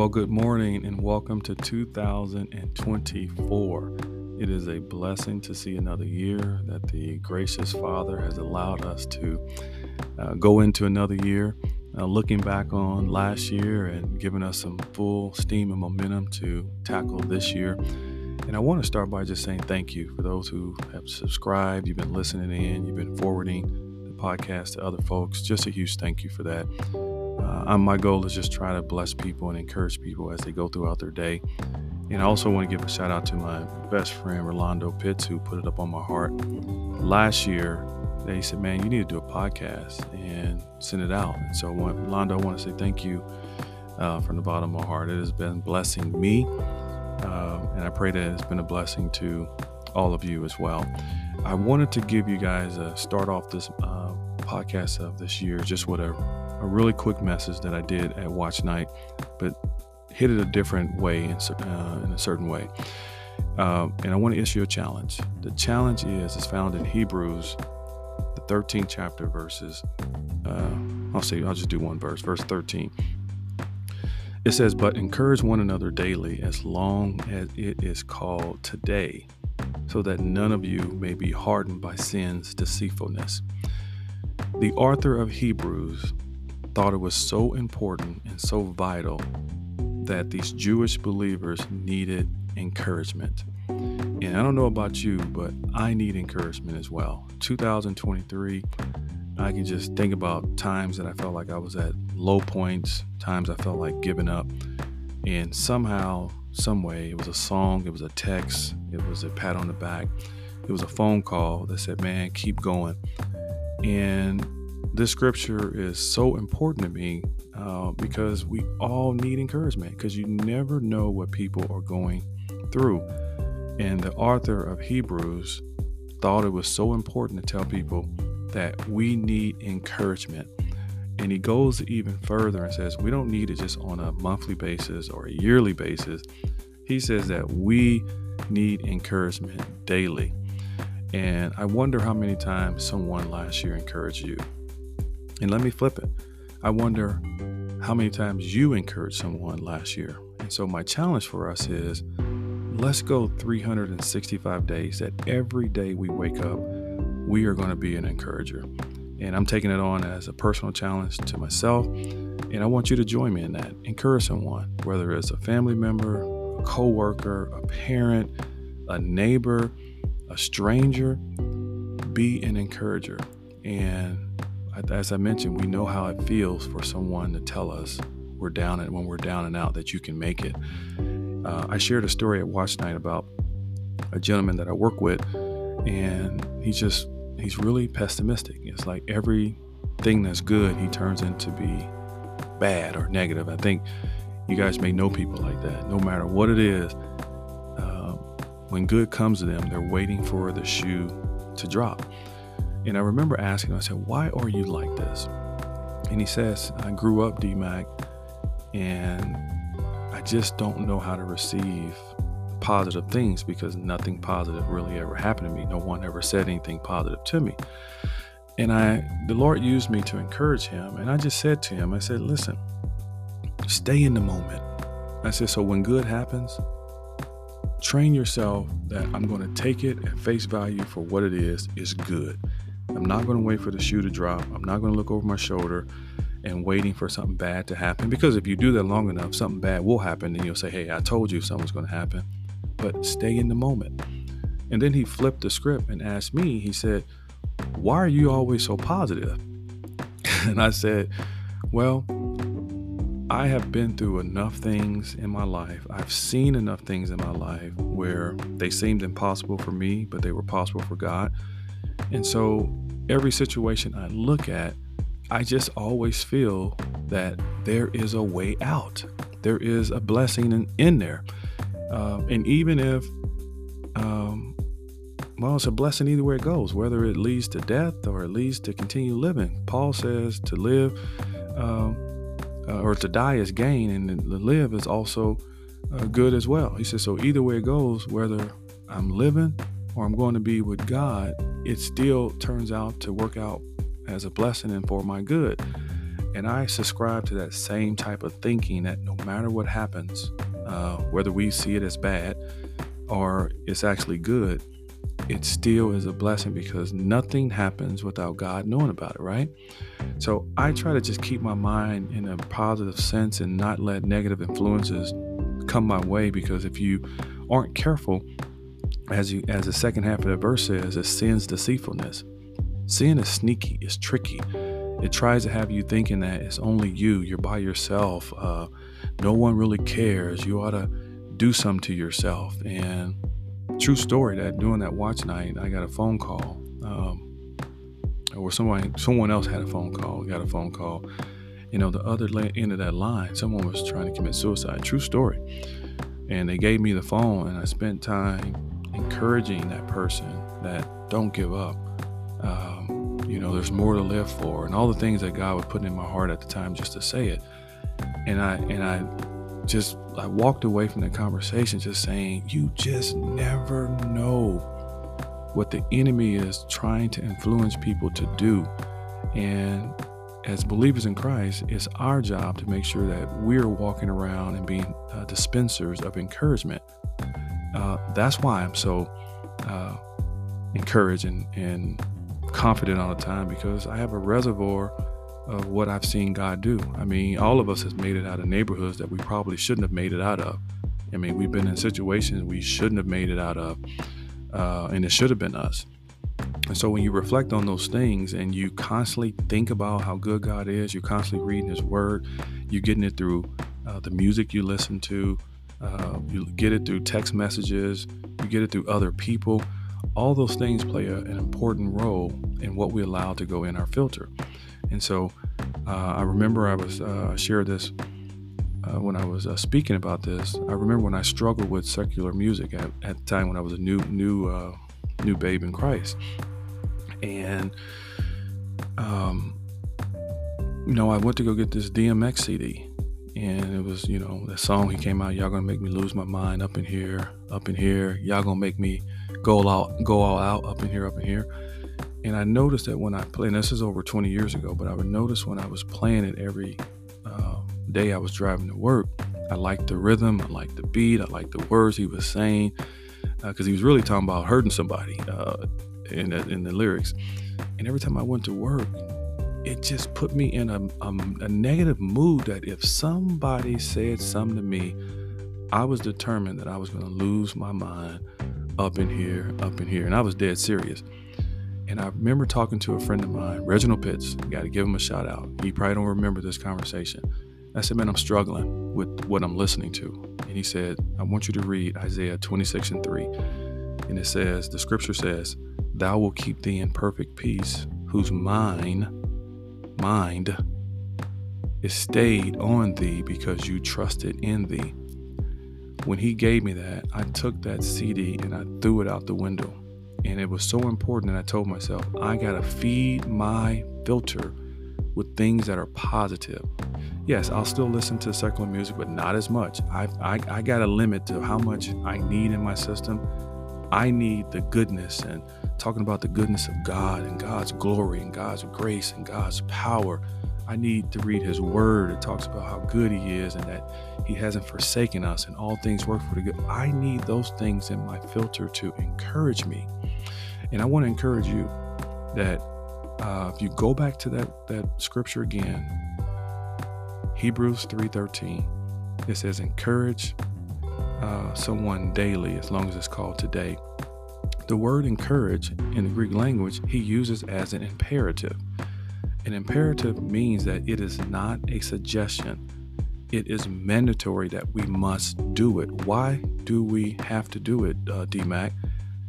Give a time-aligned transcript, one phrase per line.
[0.00, 3.96] Well, good morning and welcome to 2024.
[4.40, 9.04] It is a blessing to see another year that the gracious Father has allowed us
[9.04, 9.46] to
[10.18, 11.54] uh, go into another year.
[11.98, 16.66] Uh, looking back on last year and giving us some full steam and momentum to
[16.82, 17.74] tackle this year.
[18.48, 21.86] And I want to start by just saying thank you for those who have subscribed,
[21.86, 23.66] you've been listening in, you've been forwarding
[24.02, 25.42] the podcast to other folks.
[25.42, 26.66] Just a huge thank you for that.
[27.50, 30.68] Uh, my goal is just try to bless people and encourage people as they go
[30.68, 31.42] throughout their day.
[32.10, 35.26] And I also want to give a shout out to my best friend Rolando Pitts,
[35.26, 36.32] who put it up on my heart
[37.00, 37.86] last year.
[38.24, 42.38] They said, "Man, you need to do a podcast and send it out." So, Rolando,
[42.38, 43.24] I want to say thank you
[43.98, 45.08] uh, from the bottom of my heart.
[45.08, 49.48] It has been blessing me, uh, and I pray that it's been a blessing to
[49.94, 50.86] all of you as well.
[51.44, 54.12] I wanted to give you guys a start off this uh,
[54.50, 56.12] podcast of this year just with a
[56.60, 58.88] a really quick message that I did at Watch Night,
[59.38, 59.54] but
[60.12, 62.68] hit it a different way in, uh, in a certain way.
[63.56, 65.20] Uh, and I want to issue a challenge.
[65.40, 69.82] The challenge is is found in Hebrews, the 13th chapter, verses.
[70.44, 70.70] Uh,
[71.14, 72.90] I'll say I'll just do one verse, verse 13.
[74.44, 79.26] It says, "But encourage one another daily, as long as it is called today,
[79.86, 83.42] so that none of you may be hardened by sin's deceitfulness."
[84.60, 86.12] The author of Hebrews
[86.74, 89.18] thought it was so important and so vital
[90.04, 93.44] that these Jewish believers needed encouragement.
[93.68, 97.26] And I don't know about you, but I need encouragement as well.
[97.38, 98.62] 2023,
[99.38, 103.04] I can just think about times that I felt like I was at low points,
[103.18, 104.46] times I felt like giving up.
[105.26, 109.30] And somehow, some way, it was a song, it was a text, it was a
[109.30, 110.06] pat on the back,
[110.64, 112.96] it was a phone call that said, Man, keep going.
[113.84, 114.46] And
[114.92, 117.22] this scripture is so important to me
[117.56, 122.24] uh, because we all need encouragement because you never know what people are going
[122.72, 123.00] through.
[123.78, 125.62] And the author of Hebrews
[126.20, 128.08] thought it was so important to tell people
[128.52, 130.48] that we need encouragement.
[131.18, 134.54] And he goes even further and says we don't need it just on a monthly
[134.54, 136.22] basis or a yearly basis.
[136.86, 138.02] He says that we
[138.48, 140.32] need encouragement daily.
[141.12, 144.36] And I wonder how many times someone last year encouraged you.
[145.40, 146.08] And let me flip it.
[146.62, 147.20] I wonder
[147.82, 150.18] how many times you encouraged someone last year.
[150.38, 152.02] And so, my challenge for us is
[152.74, 156.58] let's go 365 days that every day we wake up,
[157.26, 158.64] we are going to be an encourager.
[159.20, 161.86] And I'm taking it on as a personal challenge to myself.
[161.86, 163.72] And I want you to join me in that.
[163.84, 166.22] Encourage someone, whether it's a family member,
[166.58, 168.30] a coworker, a parent,
[168.88, 169.70] a neighbor,
[170.30, 171.16] a stranger.
[172.12, 173.18] Be an encourager.
[173.64, 174.30] And
[174.90, 178.00] as I mentioned, we know how it feels for someone to tell us
[178.36, 180.56] we're down and when we're down and out that you can make it.
[181.44, 183.26] Uh, I shared a story at Watch Night about
[184.12, 185.22] a gentleman that I work with,
[185.86, 187.06] and he's just
[187.38, 188.56] he's really pessimistic.
[188.62, 191.86] It's like everything that's good he turns into be
[192.58, 193.48] bad or negative.
[193.48, 193.82] I think
[194.48, 195.88] you guys may know people like that.
[195.88, 196.94] No matter what it is,
[198.70, 201.08] when good comes to them, they're waiting for the shoe
[201.56, 202.02] to drop.
[202.86, 205.26] And I remember asking him, I said, Why are you like this?
[206.10, 207.86] And he says, I grew up DMAC
[208.72, 209.36] and
[210.14, 211.96] I just don't know how to receive
[212.60, 215.64] positive things because nothing positive really ever happened to me.
[215.66, 217.54] No one ever said anything positive to me.
[218.58, 220.96] And I the Lord used me to encourage him.
[220.96, 222.56] And I just said to him, I said, listen,
[223.66, 224.62] stay in the moment.
[225.24, 226.58] I said, so when good happens,
[227.80, 231.68] train yourself that I'm going to take it at face value for what it is,
[231.76, 232.38] is good.
[232.88, 234.42] I'm not going to wait for the shoe to drop.
[234.54, 235.86] I'm not going to look over my shoulder
[236.44, 238.10] and waiting for something bad to happen.
[238.10, 240.90] Because if you do that long enough, something bad will happen and you'll say, Hey,
[240.90, 242.24] I told you something's going to happen.
[242.76, 244.02] But stay in the moment.
[244.70, 247.04] And then he flipped the script and asked me, He said,
[247.76, 249.38] Why are you always so positive?
[250.42, 251.10] and I said,
[251.72, 252.04] Well,
[253.30, 255.86] I have been through enough things in my life.
[255.88, 260.32] I've seen enough things in my life where they seemed impossible for me, but they
[260.32, 261.32] were possible for God.
[262.10, 262.68] And so
[263.08, 264.74] every situation I look at,
[265.30, 269.04] I just always feel that there is a way out.
[269.42, 271.22] There is a blessing in, in there.
[271.88, 273.04] Uh, and even if,
[273.94, 274.56] um,
[275.38, 278.30] well, it's a blessing either way it goes, whether it leads to death or it
[278.30, 279.62] leads to continue living.
[279.66, 280.98] Paul says to live
[281.54, 282.09] um,
[282.70, 285.38] uh, or to die is gain, and to live is also
[285.92, 286.74] uh, good as well.
[286.76, 288.50] He says, so either way it goes, whether
[288.88, 289.54] I'm living
[289.94, 291.34] or I'm going to be with God,
[291.64, 293.60] it still turns out to work out
[294.08, 295.60] as a blessing and for my good.
[296.34, 300.30] And I subscribe to that same type of thinking that no matter what happens,
[300.64, 302.36] uh, whether we see it as bad
[303.08, 304.62] or it's actually good,
[305.30, 309.48] it still is a blessing because nothing happens without God knowing about it, right?
[310.18, 314.04] So I try to just keep my mind in a positive sense and not let
[314.04, 315.14] negative influences
[315.68, 317.00] come my way because if you
[317.48, 318.22] aren't careful,
[319.12, 322.24] as you as the second half of the verse says, it sin's deceitfulness.
[322.86, 324.40] Sin is sneaky, it's tricky.
[325.00, 328.66] It tries to have you thinking that it's only you, you're by yourself, uh,
[329.22, 330.44] no one really cares.
[330.44, 330.88] You ought to
[331.36, 332.60] do something to yourself.
[332.66, 333.14] And
[333.80, 337.56] true story that during that watch night, I got a phone call, um,
[338.36, 341.04] or someone someone else had a phone call, got a phone call.
[341.70, 344.82] You know, the other end of that line, someone was trying to commit suicide.
[344.82, 345.38] True story.
[346.28, 348.54] And they gave me the phone, and I spent time
[348.94, 350.30] encouraging that person
[350.62, 351.76] that don't give up.
[352.40, 355.64] Um, you know, there's more to live for, and all the things that God was
[355.66, 357.40] putting in my heart at the time just to say it.
[358.26, 358.98] And I and I
[359.70, 364.58] just I walked away from the conversation just saying, you just never know
[365.54, 368.66] what the enemy is trying to influence people to do.
[369.34, 369.92] And
[370.44, 374.66] as believers in Christ, it's our job to make sure that we're walking around and
[374.66, 376.82] being uh, dispensers of encouragement.
[377.74, 379.10] Uh, that's why I'm so
[379.66, 379.96] uh,
[380.74, 382.04] encouraged and, and
[382.48, 384.92] confident all the time because I have a reservoir
[385.46, 386.78] of what I've seen God do.
[386.96, 389.84] I mean, all of us has made it out of neighborhoods that we probably shouldn't
[389.84, 390.58] have made it out of.
[391.12, 393.78] I mean, we've been in situations we shouldn't have made it out of,
[394.52, 395.86] uh, and it should have been us.
[396.68, 400.42] And so when you reflect on those things and you constantly think about how good
[400.42, 402.26] God is, you're constantly reading His Word,
[402.68, 403.44] you're getting it through
[403.86, 405.36] uh, the music you listen to,
[405.80, 408.06] uh, you get it through text messages,
[408.40, 409.62] you get it through other people.
[410.14, 413.74] All those things play a, an important role in what we allow to go in
[413.74, 414.28] our filter.
[414.90, 415.32] And so
[415.86, 417.92] uh, I remember I was uh, shared this
[418.84, 420.56] uh, when I was uh, speaking about this.
[420.56, 423.72] I remember when I struggled with secular music at, at the time when I was
[423.72, 424.74] a new new uh,
[425.24, 426.16] new babe in Christ,
[427.22, 427.74] and
[428.98, 429.54] um,
[430.86, 432.86] you know I went to go get this DMX CD.
[433.36, 436.14] And it was, you know, the song he came out, y'all gonna make me lose
[436.14, 438.18] my mind up in here, up in here.
[438.22, 439.00] Y'all gonna make me
[439.42, 441.46] go all out, go all out, up in here, up in here.
[442.24, 444.86] And I noticed that when I play, and this is over 20 years ago, but
[444.86, 446.76] I would notice when I was playing it every
[447.24, 449.06] uh, day I was driving to work,
[449.50, 452.72] I liked the rhythm, I liked the beat, I liked the words he was saying,
[453.42, 455.66] because uh, he was really talking about hurting somebody uh,
[456.10, 457.14] in, the, in the lyrics.
[457.78, 458.86] And every time I went to work,
[459.64, 464.56] it just put me in a, a, a negative mood that if somebody said something
[464.56, 464.94] to me,
[465.72, 468.20] I was determined that I was going to lose my mind
[468.78, 470.06] up in here, up in here.
[470.06, 471.02] And I was dead serious.
[471.90, 474.34] And I remember talking to a friend of mine, Reginald Pitts.
[474.34, 475.50] Got to give him a shout out.
[475.60, 477.20] He probably don't remember this conversation.
[477.74, 480.36] I said, man, I'm struggling with what I'm listening to.
[480.42, 483.24] And he said, I want you to read Isaiah 26 and 3.
[484.08, 485.56] And it says, the scripture says,
[485.94, 489.08] Thou will keep thee in perfect peace, whose mind,
[490.00, 490.56] mind,
[491.82, 494.94] is stayed on thee because you trusted in thee.
[496.04, 499.34] When he gave me that, I took that CD and I threw it out the
[499.34, 499.79] window.
[500.24, 504.52] And it was so important that I told myself, I got to feed my filter
[505.14, 506.64] with things that are positive.
[507.26, 509.80] Yes, I'll still listen to secular music, but not as much.
[509.90, 513.26] I, I, I got a limit to how much I need in my system.
[513.92, 515.42] I need the goodness and
[515.78, 520.20] talking about the goodness of God and God's glory and God's grace and God's power.
[520.68, 522.12] I need to read His Word.
[522.12, 523.90] It talks about how good He is and that
[524.26, 526.58] He hasn't forsaken us and all things work for the good.
[526.68, 529.86] I need those things in my filter to encourage me.
[530.72, 531.68] And I want to encourage you
[532.34, 532.60] that
[533.20, 535.84] uh, if you go back to that that scripture again,
[537.36, 538.64] Hebrews 3:13,
[539.28, 540.34] it says, "Encourage
[541.20, 543.76] uh, someone daily, as long as it's called today."
[544.68, 548.56] The word "encourage" in the Greek language he uses as an imperative.
[549.46, 552.70] An imperative means that it is not a suggestion.
[553.32, 555.90] It is mandatory that we must do it.
[556.04, 558.72] Why do we have to do it, uh, DMAC?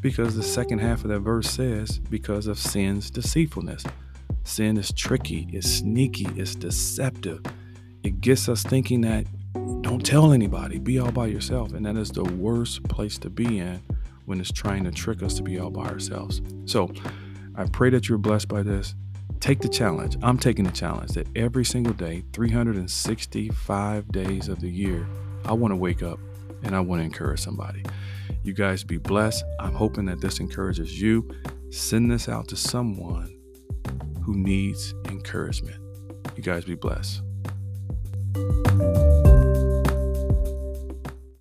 [0.00, 3.84] Because the second half of that verse says, because of sin's deceitfulness.
[4.44, 7.42] Sin is tricky, it's sneaky, it's deceptive.
[8.02, 9.26] It gets us thinking that
[9.82, 11.72] don't tell anybody, be all by yourself.
[11.72, 13.80] And that is the worst place to be in
[14.26, 16.42] when it's trying to trick us to be all by ourselves.
[16.66, 16.92] So
[17.56, 18.94] I pray that you're blessed by this.
[19.40, 20.16] Take the challenge.
[20.22, 25.06] I'm taking the challenge that every single day, 365 days of the year,
[25.44, 26.18] I want to wake up
[26.62, 27.82] and I want to encourage somebody.
[28.46, 29.42] You guys be blessed.
[29.58, 31.28] I'm hoping that this encourages you.
[31.70, 33.36] Send this out to someone
[34.22, 35.82] who needs encouragement.
[36.36, 37.22] You guys be blessed.